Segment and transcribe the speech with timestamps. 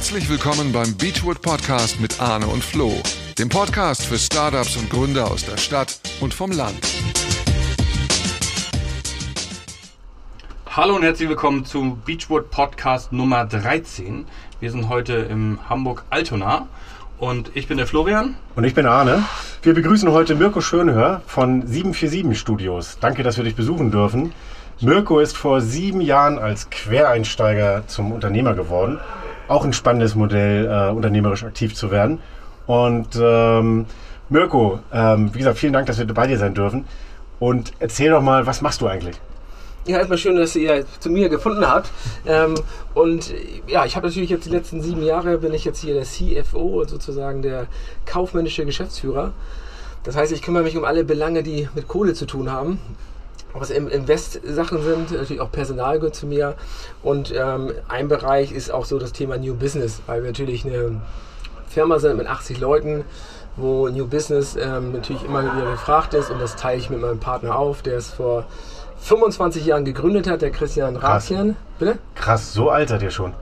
[0.00, 2.90] Herzlich willkommen beim Beachwood Podcast mit Arne und Flo,
[3.38, 6.80] dem Podcast für Startups und Gründer aus der Stadt und vom Land.
[10.70, 14.24] Hallo und herzlich willkommen zum Beachwood Podcast Nummer 13.
[14.58, 16.66] Wir sind heute im Hamburg Altona
[17.18, 18.36] und ich bin der Florian.
[18.56, 19.22] Und ich bin Arne.
[19.62, 22.96] Wir begrüßen heute Mirko Schönhör von 747 Studios.
[23.02, 24.32] Danke, dass wir dich besuchen dürfen.
[24.80, 28.98] Mirko ist vor sieben Jahren als Quereinsteiger zum Unternehmer geworden.
[29.50, 32.20] Auch ein spannendes Modell, äh, unternehmerisch aktiv zu werden.
[32.68, 33.86] Und ähm,
[34.28, 36.84] Mirko, ähm, wie gesagt, vielen Dank, dass wir bei dir sein dürfen.
[37.40, 39.20] Und erzähl doch mal, was machst du eigentlich?
[39.86, 41.90] Ja, erstmal schön, dass ihr zu mir gefunden habt.
[42.26, 42.54] Ähm,
[42.94, 43.34] und
[43.66, 46.84] ja, ich habe natürlich jetzt die letzten sieben Jahre bin ich jetzt hier der CFO,
[46.84, 47.66] sozusagen der
[48.06, 49.32] kaufmännische Geschäftsführer.
[50.04, 52.78] Das heißt, ich kümmere mich um alle Belange, die mit Kohle zu tun haben.
[53.52, 56.54] Ob es Invest-Sachen sind, natürlich auch Personal gehört zu mir.
[57.02, 61.00] Und ähm, ein Bereich ist auch so das Thema New Business, weil wir natürlich eine
[61.68, 63.04] Firma sind mit 80 Leuten,
[63.56, 66.30] wo New Business ähm, natürlich immer wieder gefragt ist.
[66.30, 68.44] Und das teile ich mit meinem Partner auf, der es vor
[69.00, 71.56] 25 Jahren gegründet hat, der Christian Rathian.
[71.78, 71.98] Bitte?
[72.14, 73.34] Krass, so alt seid ihr schon.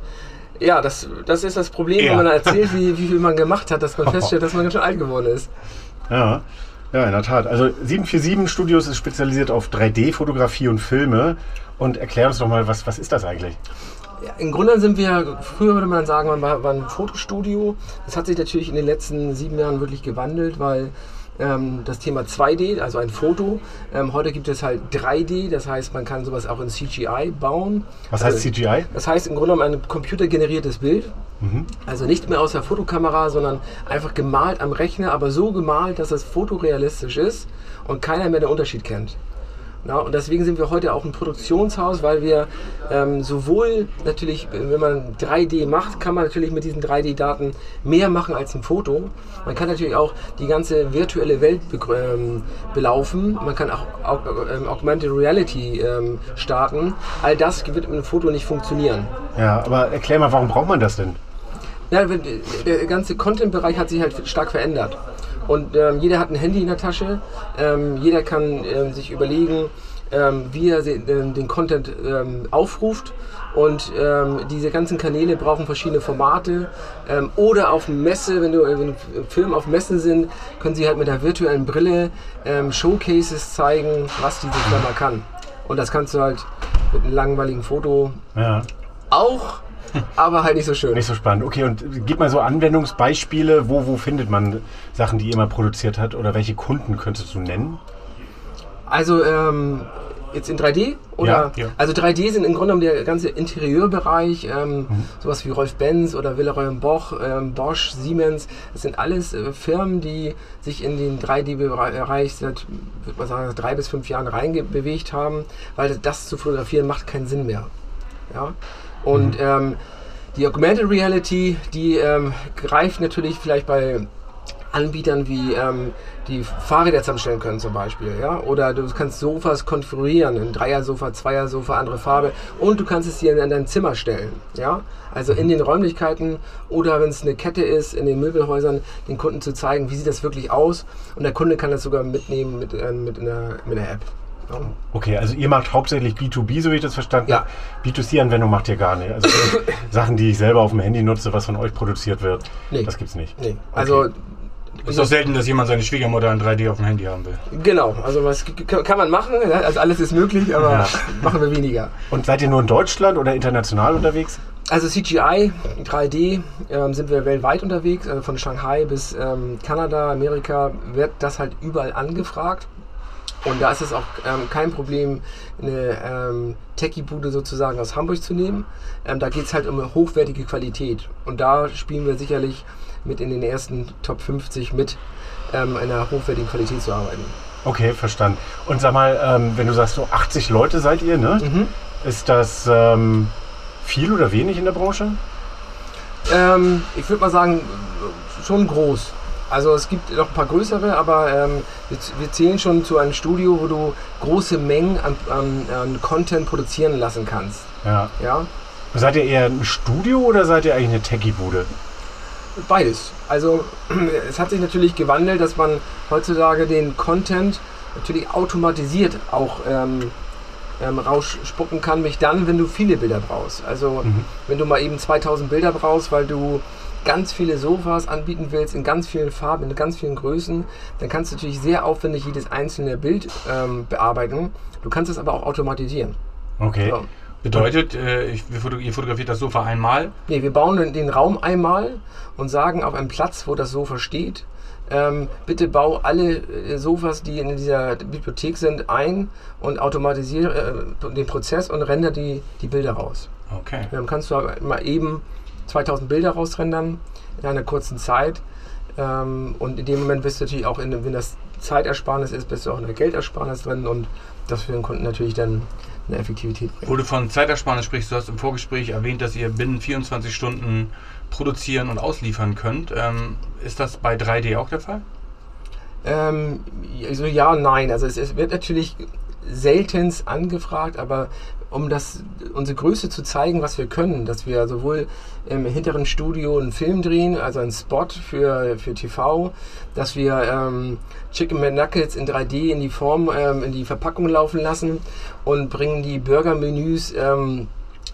[0.61, 2.11] Ja, das, das ist das Problem, ja.
[2.11, 4.73] wenn man erzählt, wie, wie viel man gemacht hat, dass man feststellt, dass man ganz
[4.73, 5.51] schön alt geworden ist.
[6.11, 6.43] Ja.
[6.93, 7.47] Ja, in der Tat.
[7.47, 11.37] Also 747 Studios ist spezialisiert auf 3D-Fotografie und Filme.
[11.79, 13.57] Und erklär uns doch mal, was, was ist das eigentlich?
[14.25, 17.77] Ja, Im Grunde sind wir, früher würde man sagen, man war, war ein Fotostudio.
[18.07, 20.91] Das hat sich natürlich in den letzten sieben Jahren wirklich gewandelt, weil
[21.39, 23.61] ähm, das Thema 2D, also ein Foto.
[23.95, 27.85] Ähm, heute gibt es halt 3D, das heißt, man kann sowas auch in CGI bauen.
[28.11, 28.85] Was heißt also, CGI?
[28.95, 31.05] Das heißt im Grunde genommen ein computergeneriertes Bild.
[31.41, 31.67] Mhm.
[31.87, 36.11] Also nicht mehr aus der Fotokamera, sondern einfach gemalt am Rechner, aber so gemalt, dass
[36.11, 37.49] es fotorealistisch ist
[37.87, 39.17] und keiner mehr den Unterschied kennt.
[39.85, 42.49] Ja, und deswegen sind wir heute auch ein Produktionshaus, weil wir
[42.91, 47.53] ähm, sowohl natürlich, wenn man 3D macht, kann man natürlich mit diesen 3D-Daten
[47.85, 49.09] mehr machen als ein Foto.
[49.47, 52.43] Man kann natürlich auch die ganze virtuelle Welt be ähm,
[52.75, 53.35] belaufen.
[53.35, 54.21] Man kann auch, auch
[54.53, 56.95] ähm, Augmented Reality ähm, starten.
[57.23, 59.07] All das wird mit einem Foto nicht funktionieren.
[59.39, 61.15] Ja, aber erklär mal, warum braucht man das denn?
[61.91, 64.99] Ja, der ganze Content-Bereich hat sich halt stark verändert.
[65.49, 67.21] Und ähm, jeder hat ein Handy in der Tasche.
[67.59, 69.71] Ähm, jeder kann ähm, sich überlegen,
[70.13, 73.13] ähm, wie er den, den Content ähm, aufruft.
[73.55, 76.69] Und ähm, diese ganzen Kanäle brauchen verschiedene Formate.
[77.35, 78.95] oder auf Messe, wenn du wenn
[79.29, 82.11] Filme auf Messe sind, können sie halt mit der virtuellen Brille
[82.71, 85.23] Showcases zeigen, was diese Firma kann.
[85.67, 86.45] Und das kannst du halt
[86.93, 88.63] mit einem langweiligen Foto ja.
[89.11, 89.61] auch
[90.17, 90.95] aber halt nicht so schön.
[90.95, 91.45] Nicht so spannend.
[91.45, 93.69] Okay, und gib mal so Anwendungsbeispiele.
[93.69, 94.61] Wo, wo findet man
[94.93, 96.15] Sachen, die ihr mal produziert habt?
[96.15, 97.79] Oder welche Kunden könntest du nennen?
[98.87, 99.83] Also, ähm,
[100.33, 100.97] jetzt in 3D?
[101.17, 101.53] Oder?
[101.57, 101.67] Ja, ja.
[101.77, 105.05] Also 3D sind im Grunde genommen der ganze Interieurbereich, ähm, mhm.
[105.21, 108.49] sowas wie Rolf Benz oder Villeroy Boch, ähm, Bosch, Siemens.
[108.73, 112.67] Das sind alles äh, Firmen, die sich in den 3D-Bereich seit,
[113.05, 115.45] würde man sagen, drei bis fünf Jahren reinbewegt haben,
[115.77, 117.67] weil das zu fotografieren macht keinen Sinn mehr.
[118.35, 118.53] Ja?
[119.05, 119.77] Und ähm,
[120.37, 124.07] die Augmented Reality, die ähm, greift natürlich vielleicht bei
[124.73, 125.93] Anbietern wie ähm,
[126.29, 131.79] die Fahrräder zusammenstellen können zum Beispiel, ja, oder du kannst Sofas konfigurieren, ein Dreier-Sofa, Zweier-Sofa,
[131.79, 132.33] andere Farbe.
[132.61, 134.83] Und du kannst es dir in dein Zimmer stellen, ja,
[135.13, 136.37] also in den Räumlichkeiten
[136.69, 140.07] oder wenn es eine Kette ist, in den Möbelhäusern, den Kunden zu zeigen, wie sieht
[140.07, 140.85] das wirklich aus?
[141.17, 144.01] Und der Kunde kann das sogar mitnehmen mit, äh, mit, einer, mit einer App.
[144.93, 147.49] Okay, also ihr macht hauptsächlich B2B, so wie ich das verstanden habe.
[147.85, 147.91] Ja.
[147.91, 149.13] B2C-Anwendung macht ihr gar nicht.
[149.13, 149.29] Also
[149.91, 152.83] Sachen, die ich selber auf dem Handy nutze, was von euch produziert wird, nee.
[152.83, 153.39] das gibt's nicht.
[153.41, 153.57] Nee.
[153.73, 154.13] Also okay.
[154.85, 157.37] Es ist doch selten, dass jemand seine Schwiegermutter in 3D auf dem Handy haben will.
[157.63, 160.87] Genau, also was kann man machen, also alles ist möglich, aber ja.
[161.23, 161.91] machen wir weniger.
[162.11, 164.39] Und seid ihr nur in Deutschland oder international unterwegs?
[164.71, 165.53] Also CGI,
[165.85, 171.39] 3D ähm, sind wir weltweit unterwegs, also von Shanghai bis ähm, Kanada, Amerika wird das
[171.39, 172.69] halt überall angefragt.
[173.45, 175.21] Und da ist es auch ähm, kein Problem,
[175.61, 178.67] eine ähm, Techie-Bude sozusagen aus Hamburg zu nehmen.
[179.05, 181.09] Ähm, da geht es halt um eine hochwertige Qualität.
[181.25, 182.65] Und da spielen wir sicherlich
[183.05, 184.97] mit in den ersten Top 50 mit,
[185.53, 187.25] ähm, einer hochwertigen Qualität zu arbeiten.
[187.65, 188.39] Okay, verstanden.
[188.67, 191.41] Und sag mal, ähm, wenn du sagst, so 80 Leute seid ihr, ne?
[191.43, 191.69] Mhm.
[192.05, 193.29] Ist das ähm,
[193.85, 195.13] viel oder wenig in der Branche?
[196.33, 197.61] Ähm, ich würde mal sagen,
[198.45, 199.13] schon groß.
[199.51, 203.13] Also es gibt noch ein paar größere, aber ähm, wir, wir, zählen schon zu einem
[203.13, 207.61] Studio, wo du große Mengen an, an, an Content produzieren lassen kannst.
[207.85, 208.11] Ja.
[208.23, 208.47] ja.
[208.95, 211.65] Seid ihr eher ein Studio oder seid ihr eigentlich eine Techie-Bude?
[212.69, 213.13] Beides.
[213.29, 213.65] Also
[214.29, 215.81] es hat sich natürlich gewandelt, dass man
[216.11, 217.61] heutzutage den Content
[217.95, 220.11] natürlich automatisiert auch ähm,
[220.83, 223.65] ähm, rausspucken kann, mich dann, wenn du viele Bilder brauchst.
[223.67, 224.25] Also mhm.
[224.47, 226.61] wenn du mal eben 2000 Bilder brauchst, weil du
[227.05, 230.65] ganz viele Sofas anbieten willst, in ganz vielen Farben, in ganz vielen Größen,
[230.99, 234.51] dann kannst du natürlich sehr aufwendig jedes einzelne Bild ähm, bearbeiten.
[234.83, 236.15] Du kannst es aber auch automatisieren.
[236.59, 236.91] Okay.
[236.91, 237.05] So.
[237.43, 240.11] Bedeutet, äh, ihr fotografiert das Sofa einmal?
[240.27, 242.01] Nee, wir bauen den Raum einmal
[242.37, 244.45] und sagen auf einem Platz, wo das Sofa steht,
[244.91, 249.29] ähm, bitte bau alle äh, Sofas, die in dieser Bibliothek sind, ein
[249.61, 253.29] und automatisiere äh, den Prozess und render die, die Bilder raus.
[253.55, 253.87] Okay.
[253.91, 255.23] Dann kannst du mal eben
[255.69, 256.99] 2000 Bilder rausrendern
[257.41, 258.43] in einer kurzen Zeit.
[258.97, 262.67] Ähm, und in dem Moment bist du natürlich auch, in, wenn das Zeitersparnis ist, bist
[262.67, 264.07] du auch in der Geldersparnis drin und
[264.49, 265.63] das für den Kunden natürlich dann
[266.09, 266.91] eine Effektivität bringt.
[266.91, 270.91] Wo du von Zeitersparnis sprichst, du hast im Vorgespräch erwähnt, dass ihr binnen 24 Stunden
[271.31, 272.93] produzieren und ausliefern könnt.
[272.97, 275.03] Ähm, ist das bei 3D auch der Fall?
[276.05, 276.61] Ähm,
[277.07, 277.91] also ja, nein.
[277.91, 278.97] Also es, es wird natürlich
[279.51, 281.29] seltenst angefragt, aber
[281.71, 282.23] um das,
[282.55, 285.07] unsere Größe zu zeigen, was wir können, dass wir sowohl
[285.47, 289.53] im hinteren Studio einen Film drehen, also einen Spot für, für TV,
[289.95, 290.99] dass wir ähm,
[291.33, 295.01] Chicken McNuggets in 3D in die Form, ähm, in die Verpackung laufen lassen
[295.45, 297.69] und bringen die Burger-Menüs ähm,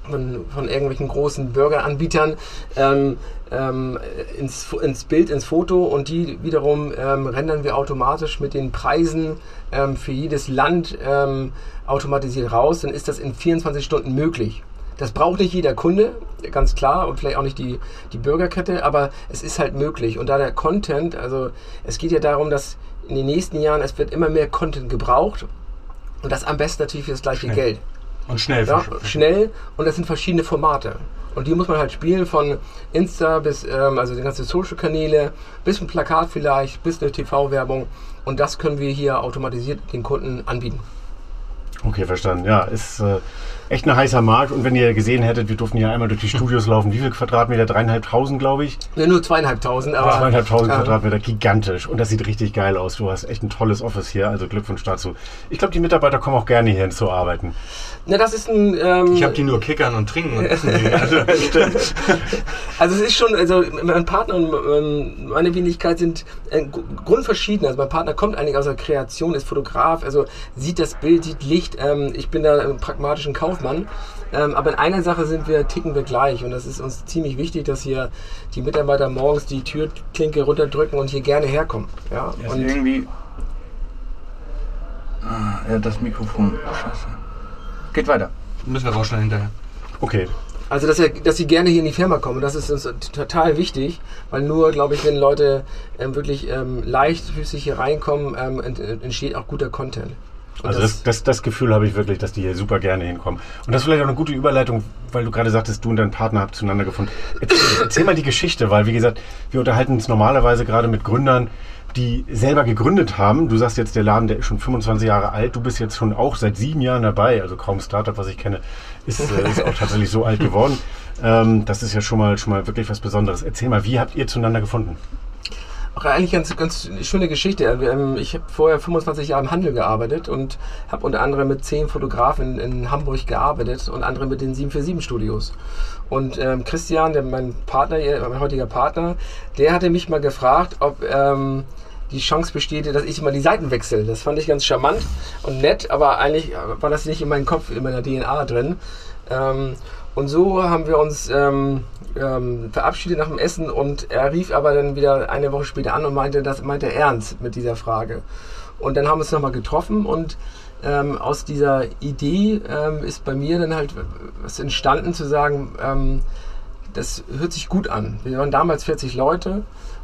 [0.09, 2.37] von, von irgendwelchen großen Burgeranbietern
[2.77, 3.17] ähm,
[3.51, 3.99] ähm,
[4.39, 9.37] ins, ins Bild, ins Foto und die wiederum ähm, rendern wir automatisch mit den Preisen
[9.73, 11.53] ähm, für jedes Land ähm,
[11.87, 12.81] automatisiert raus.
[12.81, 14.63] Dann ist das in 24 Stunden möglich.
[14.97, 16.13] Das braucht nicht jeder Kunde,
[16.53, 17.81] ganz klar, und vielleicht auch nicht die,
[18.13, 20.19] die Bürgerkette, aber es ist halt möglich.
[20.19, 21.51] Und da der Content, also
[21.83, 22.77] es geht ja darum, dass
[23.09, 25.47] in den nächsten Jahren, es wird immer mehr Content gebraucht
[26.23, 27.55] und das am besten natürlich für das gleiche Schnell.
[27.55, 27.79] Geld.
[28.29, 28.67] Und schnell.
[28.67, 30.97] Ja, schnell und das sind verschiedene Formate.
[31.35, 32.59] Und die muss man halt spielen von
[32.93, 35.33] Insta bis, ähm, also die ganzen Social-Kanäle,
[35.65, 37.87] bis ein Plakat vielleicht, bis eine TV-Werbung.
[38.25, 40.79] Und das können wir hier automatisiert den Kunden anbieten.
[41.87, 42.45] Okay, verstanden.
[42.45, 43.19] Ja, ist äh,
[43.75, 44.53] echt ein heißer Markt.
[44.53, 46.93] Und wenn ihr gesehen hättet, wir durften hier einmal durch die Studios laufen.
[46.93, 47.67] Wie viel Quadratmeter?
[47.67, 48.79] Dreieinhalbtausend, glaube ich.
[48.97, 49.97] Ja, nur zweieinhalbtausend.
[49.97, 51.87] Aber zweieinhalbtausend äh, Quadratmeter, gigantisch.
[51.87, 52.97] Und das sieht richtig geil aus.
[52.97, 54.29] Du hast echt ein tolles Office hier.
[54.31, 55.15] Also Glückwunsch dazu.
[55.51, 57.55] Ich glaube, die Mitarbeiter kommen auch gerne hier zu arbeiten.
[58.07, 58.79] Na, das ist ein.
[58.81, 60.69] Ähm, ich habe die nur kickern und trinken und essen.
[60.93, 61.17] also,
[62.79, 66.67] also, es ist schon, also mein Partner und ähm, meine Wenigkeit sind äh,
[67.05, 67.67] grundverschieden.
[67.67, 71.43] Also mein Partner kommt eigentlich aus der Kreation, ist Fotograf, also sieht das Bild, sieht
[71.43, 71.79] Licht.
[71.81, 73.33] Ähm, ich bin da ein pragmatischen
[73.65, 73.89] Kaufmann.
[74.33, 77.37] Ähm, aber in einer Sache sind wir, ticken wir gleich und das ist uns ziemlich
[77.39, 78.11] wichtig, dass hier
[78.55, 81.89] die Mitarbeiter morgens die Türklinke runterdrücken und hier gerne herkommen.
[82.11, 83.07] Ja, und irgendwie.
[85.23, 86.59] Ah, ja, das Mikrofon.
[86.67, 87.07] Scheiße.
[87.93, 88.31] Geht weiter.
[88.67, 89.51] Müssen wir rausschneiden hinterher.
[90.01, 90.29] Okay.
[90.71, 93.57] Also, dass, er, dass sie gerne hier in die Firma kommen, das ist uns total
[93.57, 94.01] wichtig,
[94.31, 95.63] weil nur, glaube ich, wenn Leute
[95.99, 100.13] ähm, wirklich ähm, leichtfüßig hier reinkommen, ähm, entsteht auch guter Content.
[100.63, 103.41] Also das, das, das Gefühl habe ich wirklich, dass die hier super gerne hinkommen.
[103.67, 106.11] Und das ist vielleicht auch eine gute Überleitung, weil du gerade sagtest, du und dein
[106.11, 107.11] Partner habt zueinander gefunden.
[107.41, 109.21] Erzähl, erzähl mal die Geschichte, weil wie gesagt,
[109.51, 111.49] wir unterhalten uns normalerweise gerade mit Gründern,
[111.97, 113.49] die selber gegründet haben.
[113.49, 115.55] Du sagst jetzt, der Laden, der ist schon 25 Jahre alt.
[115.55, 117.41] Du bist jetzt schon auch seit sieben Jahren dabei.
[117.41, 118.61] Also kaum Startup, was ich kenne,
[119.07, 120.79] ist, äh, ist auch tatsächlich so alt geworden.
[121.23, 123.43] Ähm, das ist ja schon mal, schon mal wirklich was Besonderes.
[123.43, 124.97] Erzähl mal, wie habt ihr zueinander gefunden?
[125.95, 127.65] Auch eigentlich ganz, ganz schöne Geschichte.
[128.19, 130.59] Ich habe vorher 25 Jahre im Handel gearbeitet und
[130.91, 135.53] habe unter anderem mit zehn Fotografen in Hamburg gearbeitet und andere mit den 747 Studios.
[136.11, 139.15] Und ähm, Christian, der, mein Partner, mein heutiger Partner,
[139.57, 141.63] der hatte mich mal gefragt, ob ähm,
[142.11, 144.05] die Chance besteht, dass ich mal die Seiten wechsle.
[144.05, 145.01] Das fand ich ganz charmant
[145.45, 148.77] und nett, aber eigentlich war das nicht in meinem Kopf, in meiner DNA drin.
[149.31, 149.77] Ähm,
[150.15, 151.85] und so haben wir uns ähm,
[152.17, 156.05] ähm, verabschiedet nach dem Essen und er rief aber dann wieder eine Woche später an
[156.05, 158.23] und meinte, das meinte er ernst mit dieser Frage.
[158.79, 160.37] Und dann haben wir uns nochmal getroffen und
[160.85, 163.95] ähm, aus dieser Idee ähm, ist bei mir dann halt
[164.43, 166.21] was entstanden zu sagen, ähm,
[166.93, 168.21] das hört sich gut an.
[168.23, 169.63] Wir waren damals 40 Leute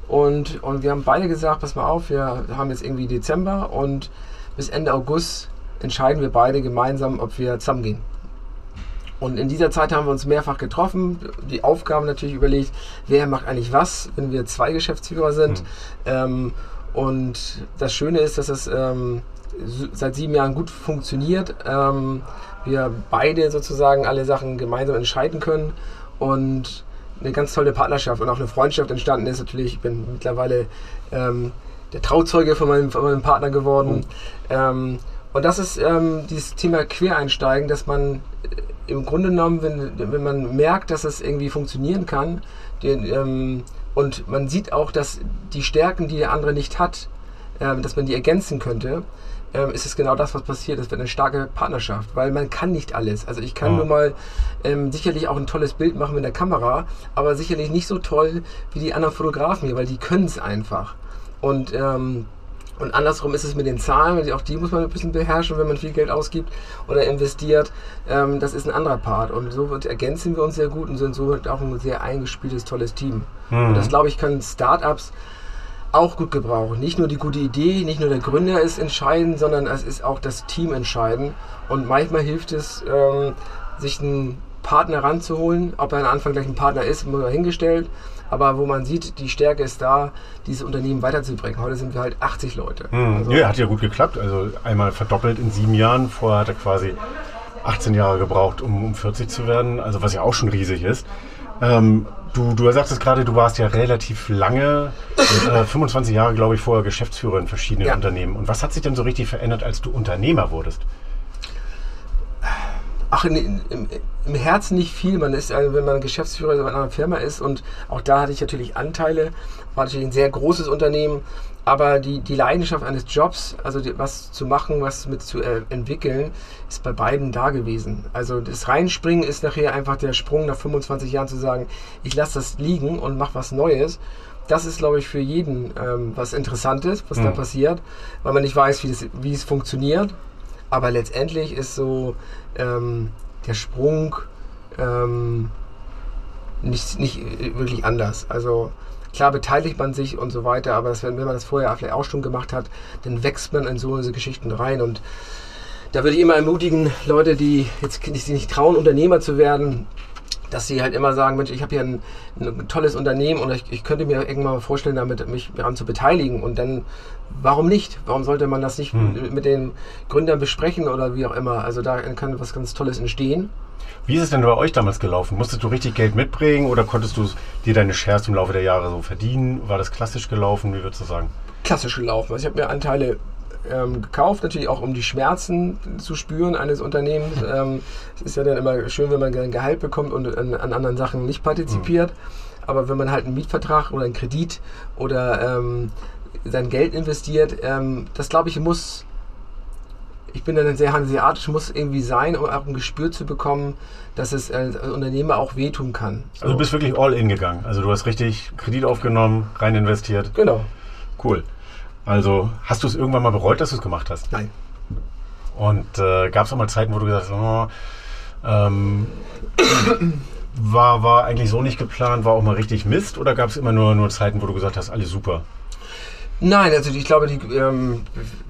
[0.08, 4.10] und, und wir haben beide gesagt, pass mal auf, wir haben jetzt irgendwie Dezember und
[4.56, 5.50] bis Ende August
[5.80, 8.09] entscheiden wir beide gemeinsam, ob wir zusammengehen.
[9.20, 12.72] Und in dieser Zeit haben wir uns mehrfach getroffen, die Aufgaben natürlich überlegt,
[13.06, 15.60] wer macht eigentlich was, wenn wir zwei Geschäftsführer sind.
[15.60, 15.66] Mhm.
[16.06, 16.52] Ähm,
[16.94, 19.22] und das Schöne ist, dass es ähm,
[19.92, 21.54] seit sieben Jahren gut funktioniert.
[21.66, 22.22] Ähm,
[22.64, 25.72] wir beide sozusagen alle Sachen gemeinsam entscheiden können
[26.18, 26.84] und
[27.20, 29.38] eine ganz tolle Partnerschaft und auch eine Freundschaft entstanden ist.
[29.38, 30.66] Natürlich, ich bin mittlerweile
[31.12, 31.52] ähm,
[31.92, 34.04] der Trauzeuge von meinem, von meinem Partner geworden.
[34.50, 34.98] Mhm.
[35.32, 38.20] Und das ist ähm, dieses Thema Quereinsteigen, dass man
[38.86, 42.42] im Grunde genommen, wenn, wenn man merkt, dass es irgendwie funktionieren kann,
[42.82, 43.62] den, ähm,
[43.94, 45.20] und man sieht auch, dass
[45.52, 47.08] die Stärken, die der andere nicht hat,
[47.60, 49.04] äh, dass man die ergänzen könnte,
[49.52, 50.78] ähm, ist es genau das, was passiert.
[50.78, 53.26] Es wird eine starke Partnerschaft, weil man kann nicht alles.
[53.26, 53.76] Also ich kann oh.
[53.76, 54.14] nur mal
[54.64, 58.42] ähm, sicherlich auch ein tolles Bild machen mit der Kamera, aber sicherlich nicht so toll
[58.72, 60.94] wie die anderen Fotografen hier, weil die können es einfach.
[61.40, 62.26] Und ähm,
[62.80, 65.68] und andersrum ist es mit den Zahlen, auch die muss man ein bisschen beherrschen, wenn
[65.68, 66.50] man viel Geld ausgibt
[66.88, 67.72] oder investiert.
[68.08, 69.30] Ähm, das ist ein anderer Part.
[69.30, 72.94] Und so ergänzen wir uns sehr gut und sind so auch ein sehr eingespieltes, tolles
[72.94, 73.22] Team.
[73.50, 73.68] Mhm.
[73.68, 75.12] Und das, glaube ich, können Startups
[75.92, 76.78] auch gut gebrauchen.
[76.80, 80.20] Nicht nur die gute Idee, nicht nur der Gründer ist entscheidend, sondern es ist auch
[80.20, 81.32] das Team entscheidend.
[81.68, 83.34] Und manchmal hilft es, ähm,
[83.78, 85.74] sich einen Partner ranzuholen.
[85.76, 87.88] Ob er am Anfang gleich ein Partner ist, man hingestellt.
[88.30, 90.12] Aber wo man sieht, die Stärke ist da,
[90.46, 91.60] dieses Unternehmen weiterzubringen.
[91.60, 92.88] Heute sind wir halt 80 Leute.
[92.90, 93.16] Hm.
[93.18, 94.18] Also ja, hat ja gut geklappt.
[94.18, 96.08] Also einmal verdoppelt in sieben Jahren.
[96.08, 96.94] Vorher hat er quasi
[97.64, 99.80] 18 Jahre gebraucht, um, um 40 zu werden.
[99.80, 101.06] Also was ja auch schon riesig ist.
[101.60, 106.60] Ähm, du, du sagtest gerade, du warst ja relativ lange, äh, 25 Jahre, glaube ich,
[106.60, 107.94] vorher Geschäftsführer in verschiedenen ja.
[107.94, 108.36] Unternehmen.
[108.36, 110.82] Und was hat sich denn so richtig verändert, als du Unternehmer wurdest?
[113.10, 113.88] Ach, in, im,
[114.24, 115.18] im, Herzen nicht viel.
[115.18, 118.76] Man ist, wenn man Geschäftsführer bei einer Firma ist und auch da hatte ich natürlich
[118.76, 119.32] Anteile,
[119.74, 121.22] war natürlich ein sehr großes Unternehmen,
[121.64, 125.62] aber die, die Leidenschaft eines Jobs, also die, was zu machen, was mit zu äh,
[125.70, 126.30] entwickeln,
[126.68, 128.04] ist bei beiden da gewesen.
[128.12, 131.66] Also das Reinspringen ist nachher einfach der Sprung nach 25 Jahren zu sagen,
[132.02, 133.98] ich lasse das liegen und mache was Neues
[134.50, 137.24] das ist, glaube ich, für jeden ähm, was Interessantes, was mhm.
[137.24, 137.80] da passiert,
[138.22, 140.12] weil man nicht weiß, wie, das, wie es funktioniert.
[140.70, 142.14] Aber letztendlich ist so
[142.56, 143.10] ähm,
[143.46, 144.16] der Sprung
[144.78, 145.50] ähm,
[146.62, 147.20] nicht, nicht
[147.58, 148.26] wirklich anders.
[148.28, 148.70] Also
[149.12, 151.94] klar beteiligt man sich und so weiter, aber das, wenn, wenn man das vorher vielleicht
[151.94, 152.66] auch schon gemacht hat,
[153.02, 154.80] dann wächst man in so diese Geschichten rein.
[154.80, 155.02] Und
[155.92, 159.86] da würde ich immer ermutigen, Leute, die jetzt die sich nicht trauen, Unternehmer zu werden,
[160.50, 162.02] dass sie halt immer sagen, Mensch, ich habe hier ein,
[162.40, 165.84] ein, tolles Unternehmen und ich, ich, könnte mir irgendwann mal vorstellen, damit mich daran zu
[165.84, 166.42] beteiligen.
[166.42, 166.84] Und dann,
[167.42, 167.98] warum nicht?
[168.06, 169.32] Warum sollte man das nicht hm.
[169.32, 169.72] mit den
[170.08, 171.64] Gründern besprechen oder wie auch immer?
[171.64, 173.50] Also da kann was ganz Tolles entstehen.
[174.06, 175.38] Wie ist es denn bei euch damals gelaufen?
[175.38, 177.28] Musstest du richtig Geld mitbringen oder konntest du
[177.64, 179.68] dir deine Shares im Laufe der Jahre so verdienen?
[179.68, 180.74] War das klassisch gelaufen?
[180.74, 181.30] Wie würdest du sagen?
[181.64, 182.32] Klassisch gelaufen.
[182.32, 183.18] Also ich habe mir Anteile
[183.70, 187.42] ähm, gekauft, natürlich auch um die Schmerzen zu spüren eines Unternehmens.
[187.42, 187.80] Ähm,
[188.16, 190.96] es ist ja dann immer schön, wenn man ein Gehalt bekommt und an, an anderen
[190.96, 192.10] Sachen nicht partizipiert.
[192.10, 192.66] Mhm.
[192.66, 194.60] Aber wenn man halt einen Mietvertrag oder einen Kredit
[194.96, 195.90] oder ähm,
[196.44, 199.04] sein Geld investiert, ähm, das glaube ich muss,
[200.32, 203.74] ich bin dann sehr hanseatisch, muss irgendwie sein, um auch ein Gespür zu bekommen,
[204.14, 206.24] dass es als Unternehmer auch wehtun kann.
[206.34, 206.42] So.
[206.42, 207.64] Also du bist wirklich all in gegangen.
[207.64, 210.32] Also du hast richtig Kredit aufgenommen, rein investiert.
[210.34, 210.64] Genau.
[211.22, 211.42] Cool.
[212.10, 214.32] Also hast du es irgendwann mal bereut, dass du es gemacht hast?
[214.32, 214.50] Nein.
[215.56, 217.68] Und äh, gab es auch mal Zeiten, wo du gesagt hast, oh,
[218.44, 219.06] ähm,
[220.56, 223.16] war, war eigentlich so nicht geplant, war auch mal richtig Mist?
[223.16, 225.42] Oder gab es immer nur, nur Zeiten, wo du gesagt hast, alles super?
[226.40, 228.02] Nein, also ich glaube, die, ähm,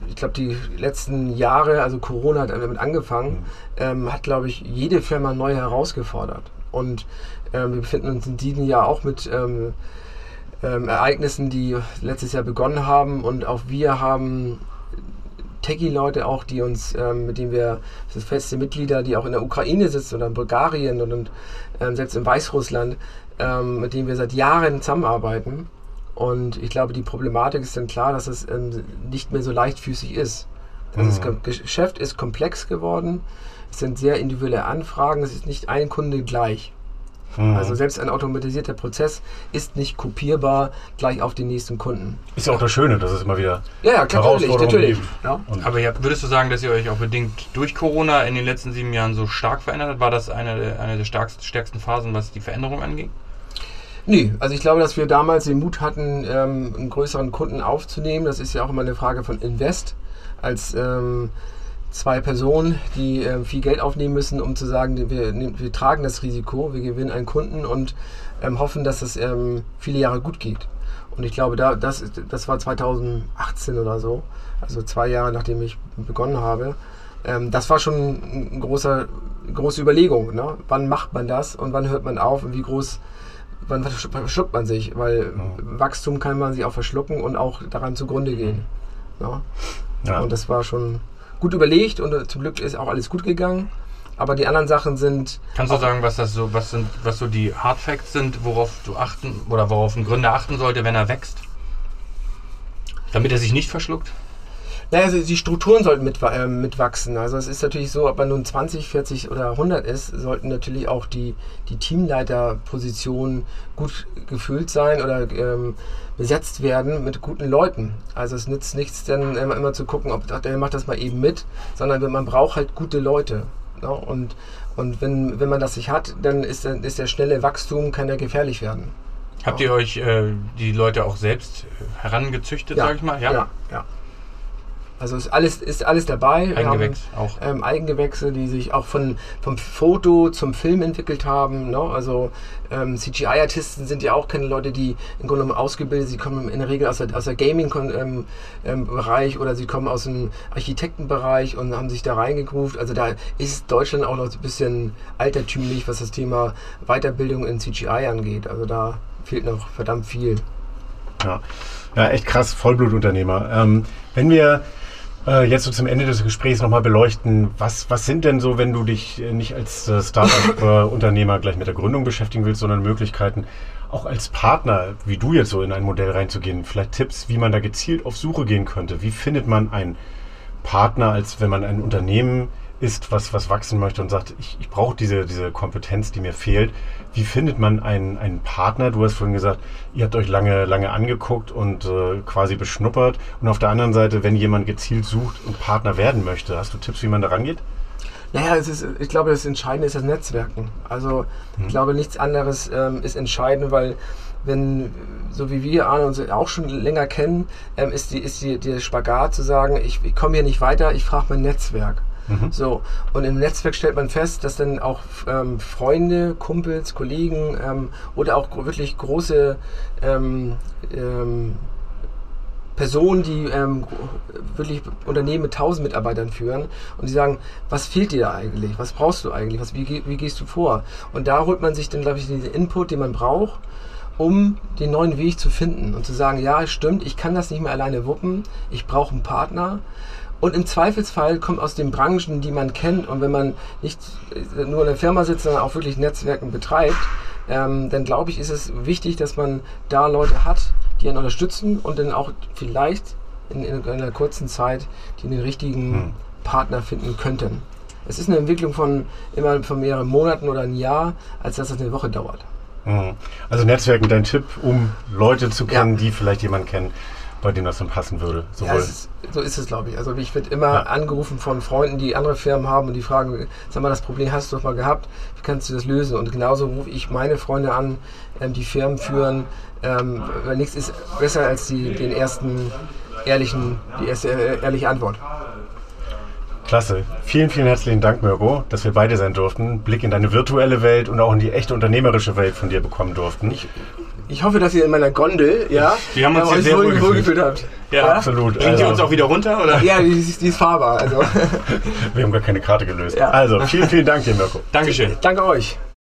[0.08, 3.44] ich glaube, die letzten Jahre, also Corona hat damit angefangen, mhm.
[3.76, 6.44] ähm, hat, glaube ich, jede Firma neu herausgefordert.
[6.70, 7.04] Und
[7.52, 9.28] ähm, wir befinden uns in diesem Jahr auch mit
[10.62, 13.24] ähm, Ereignissen, die letztes Jahr begonnen haben.
[13.24, 14.60] Und auch wir haben
[15.62, 19.32] Techie-Leute auch, die uns, ähm, mit denen wir, das sind feste Mitglieder, die auch in
[19.32, 21.30] der Ukraine sitzen oder in Bulgarien und, und
[21.80, 22.96] ähm, selbst in Weißrussland,
[23.38, 25.68] ähm, mit denen wir seit Jahren zusammenarbeiten.
[26.14, 30.14] Und ich glaube, die Problematik ist dann klar, dass es ähm, nicht mehr so leichtfüßig
[30.14, 30.46] ist.
[30.94, 31.42] Das mhm.
[31.42, 33.20] Geschäft ist komplex geworden.
[33.70, 35.22] Es sind sehr individuelle Anfragen.
[35.22, 36.72] Es ist nicht ein Kunde gleich.
[37.36, 37.56] Mhm.
[37.56, 39.22] Also selbst ein automatisierter Prozess
[39.52, 42.18] ist nicht kopierbar gleich auf den nächsten Kunden.
[42.36, 44.98] Ist ja auch das Schöne, dass es immer wieder ja, ja klar, natürlich, natürlich.
[45.22, 45.40] Ja.
[45.64, 48.72] Aber ja, würdest du sagen, dass ihr euch auch bedingt durch Corona in den letzten
[48.72, 50.00] sieben Jahren so stark verändert habt?
[50.00, 53.10] War das eine, eine der stärksten, stärksten Phasen, was die Veränderung anging?
[54.06, 58.24] Nee, also ich glaube, dass wir damals den Mut hatten, ähm, einen größeren Kunden aufzunehmen.
[58.24, 59.94] Das ist ja auch immer eine Frage von Invest.
[60.42, 61.30] Als ähm,
[61.90, 66.22] zwei Personen, die äh, viel Geld aufnehmen müssen, um zu sagen, wir, wir tragen das
[66.22, 67.94] Risiko, wir gewinnen einen Kunden und
[68.42, 70.68] ähm, hoffen, dass es ähm, viele Jahre gut geht.
[71.16, 74.22] Und ich glaube, da, das, das war 2018 oder so,
[74.60, 76.76] also zwei Jahre nachdem ich begonnen habe.
[77.24, 79.08] Ähm, das war schon eine große,
[79.52, 80.34] große Überlegung.
[80.34, 80.56] Ne?
[80.68, 83.00] Wann macht man das und wann hört man auf und wie groß,
[83.68, 84.96] wann verschluckt man sich?
[84.96, 85.78] Weil mhm.
[85.78, 88.64] Wachstum kann man sich auch verschlucken und auch daran zugrunde gehen.
[89.18, 89.40] Ne?
[90.04, 90.20] Ja.
[90.20, 91.00] Und das war schon
[91.40, 93.70] gut überlegt und äh, zum Glück ist auch alles gut gegangen.
[94.16, 95.40] Aber die anderen Sachen sind.
[95.54, 98.70] Kannst du sagen, was das so, was sind, was so die Hard Facts sind, worauf
[98.84, 101.38] du achten oder worauf ein Gründer achten sollte, wenn er wächst?
[103.12, 104.12] Damit er sich nicht verschluckt?
[104.90, 107.16] Naja, also die Strukturen sollten mit, äh, mitwachsen.
[107.16, 110.88] Also es ist natürlich so, ob man nun 20, 40 oder 100 ist, sollten natürlich
[110.88, 111.34] auch die,
[111.68, 115.74] die Teamleiterpositionen gut gefüllt sein oder ähm,
[116.18, 117.94] besetzt werden mit guten Leuten.
[118.16, 121.20] Also es nützt nichts, dann immer, immer zu gucken, ob der macht das mal eben
[121.20, 121.44] mit,
[121.76, 123.44] sondern man braucht halt gute Leute.
[123.82, 123.90] Ja?
[123.90, 124.34] Und,
[124.74, 128.08] und wenn, wenn man das nicht hat, dann ist, dann ist der schnelle Wachstum, kann
[128.08, 128.88] ja gefährlich werden.
[129.44, 131.64] Habt ihr euch äh, die Leute auch selbst
[132.00, 132.86] herangezüchtet, ja.
[132.86, 133.22] sag ich mal?
[133.22, 133.48] Ja, ja.
[133.70, 133.84] ja.
[135.00, 136.54] Also ist alles, ist alles dabei.
[136.54, 137.38] Eigengewächs haben, auch.
[137.40, 141.70] Ähm, Eigengewächse, die sich auch von, vom Foto zum Film entwickelt haben.
[141.70, 141.78] Ne?
[141.78, 142.30] Also
[142.70, 146.18] ähm, CGI-Artisten sind ja auch keine Leute, die im Grunde genommen ausgebildet sind.
[146.18, 148.26] Sie kommen in der Regel aus der, aus der Gaming-Bereich ähm,
[148.64, 152.76] ähm oder sie kommen aus dem Architektenbereich und haben sich da reingegruft.
[152.76, 156.52] Also da ist Deutschland auch noch ein bisschen altertümlich, was das Thema
[156.86, 158.46] Weiterbildung in CGI angeht.
[158.46, 160.36] Also da fehlt noch verdammt viel.
[161.24, 161.40] Ja,
[161.96, 163.48] ja echt krass, Vollblutunternehmer.
[163.50, 164.62] Ähm, wenn wir
[165.26, 168.72] äh, jetzt so zum Ende des Gesprächs nochmal beleuchten, was, was sind denn so, wenn
[168.72, 173.46] du dich äh, nicht als äh, Startup-Unternehmer gleich mit der Gründung beschäftigen willst, sondern Möglichkeiten,
[173.90, 177.52] auch als Partner, wie du jetzt so in ein Modell reinzugehen, vielleicht Tipps, wie man
[177.52, 179.02] da gezielt auf Suche gehen könnte.
[179.02, 179.96] Wie findet man einen
[180.62, 182.48] Partner, als wenn man ein Unternehmen
[182.80, 186.32] ist, was, was wachsen möchte und sagt, ich, ich brauche diese, diese Kompetenz, die mir
[186.32, 186.72] fehlt.
[187.12, 188.90] Wie findet man einen, einen Partner?
[188.90, 189.60] Du hast vorhin gesagt,
[189.92, 193.18] ihr habt euch lange, lange angeguckt und äh, quasi beschnuppert.
[193.40, 196.78] Und auf der anderen Seite, wenn jemand gezielt sucht und Partner werden möchte, hast du
[196.78, 197.58] Tipps, wie man da rangeht?
[198.32, 200.70] Naja, es ist, ich glaube, das Entscheidende ist das Netzwerken.
[200.88, 201.68] Also ich hm.
[201.68, 203.96] glaube, nichts anderes ähm, ist entscheidend, weil
[204.44, 204.94] wenn,
[205.30, 207.46] so wie wir Arne uns auch schon länger kennen,
[207.76, 210.92] ähm, ist, die, ist die, der Spagat zu sagen, ich, ich komme hier nicht weiter,
[210.92, 212.02] ich frage mein Netzwerk.
[212.30, 212.52] Mhm.
[212.52, 212.82] So,
[213.12, 218.36] und im Netzwerk stellt man fest, dass dann auch ähm, Freunde, Kumpels, Kollegen ähm, oder
[218.36, 219.56] auch wirklich große
[220.02, 220.56] ähm,
[220.94, 221.56] ähm
[222.76, 223.84] Personen, die ähm,
[224.56, 226.62] wirklich Unternehmen mit 1000 Mitarbeitern führen
[226.96, 227.36] und die sagen,
[227.68, 228.78] was fehlt dir eigentlich?
[228.78, 229.60] Was brauchst du eigentlich?
[229.60, 230.82] Was, wie, wie gehst du vor?
[231.12, 233.60] Und da holt man sich dann, glaube ich, diesen Input, den man braucht,
[234.20, 237.62] um den neuen Weg zu finden und zu sagen, ja, stimmt, ich kann das nicht
[237.62, 239.78] mehr alleine wuppen, ich brauche einen Partner
[240.40, 243.98] und im Zweifelsfall kommt aus den Branchen, die man kennt, und wenn man nicht
[244.54, 246.98] nur in der Firma sitzt, sondern auch wirklich Netzwerken betreibt,
[247.48, 251.78] ähm, dann glaube ich, ist es wichtig, dass man da Leute hat, die einen unterstützen
[251.78, 253.14] und dann auch vielleicht
[253.48, 254.86] in, in einer kurzen Zeit
[255.22, 256.12] die den richtigen hm.
[256.44, 257.62] Partner finden könnten.
[258.06, 261.80] Es ist eine Entwicklung von immer von mehreren Monaten oder ein Jahr, als dass es
[261.80, 262.44] eine Woche dauert.
[262.90, 263.14] Hm.
[263.48, 265.98] Also Netzwerken dein Tipp, um Leute zu kennen, ja.
[265.98, 266.90] die vielleicht jemanden kennen,
[267.42, 268.44] bei dem das dann passen würde.
[268.60, 269.98] Ja, ist, so ist es, glaube ich.
[269.98, 270.82] Also ich werde immer ja.
[270.82, 274.52] angerufen von Freunden, die andere Firmen haben und die fragen, sag mal, das Problem hast
[274.52, 276.18] du doch mal gehabt, wie kannst du das lösen?
[276.18, 277.98] Und genauso rufe ich meine Freunde an,
[278.40, 279.44] ähm, die Firmen führen,
[279.82, 282.70] ähm, weil nichts ist besser als die, den ersten
[283.24, 285.16] ehrlichen, die erste ehrliche Antwort.
[286.70, 287.02] Klasse.
[287.24, 289.80] Vielen, vielen herzlichen Dank, Mirko, dass wir beide sein durften.
[289.80, 293.12] Blick in deine virtuelle Welt und auch in die echte unternehmerische Welt von dir bekommen
[293.12, 293.50] durften.
[293.50, 293.66] Ich,
[294.28, 297.16] ich hoffe, dass ihr in meiner Gondel, ja, wir haben uns hier sehr wohl gefühlt.
[297.16, 297.64] gefühlt habt.
[297.90, 298.12] Ja, ja?
[298.12, 298.54] absolut.
[298.54, 299.78] Bringt also, ihr uns auch wieder runter, oder?
[299.82, 301.00] Ja, die, die ist fahrbar.
[301.00, 301.16] Also.
[302.14, 303.18] wir haben gar keine Karte gelöst.
[303.18, 303.30] Ja.
[303.30, 304.60] Also, vielen, vielen Dank dir, Mirko.
[304.70, 305.16] Dankeschön.
[305.20, 305.76] Danke euch.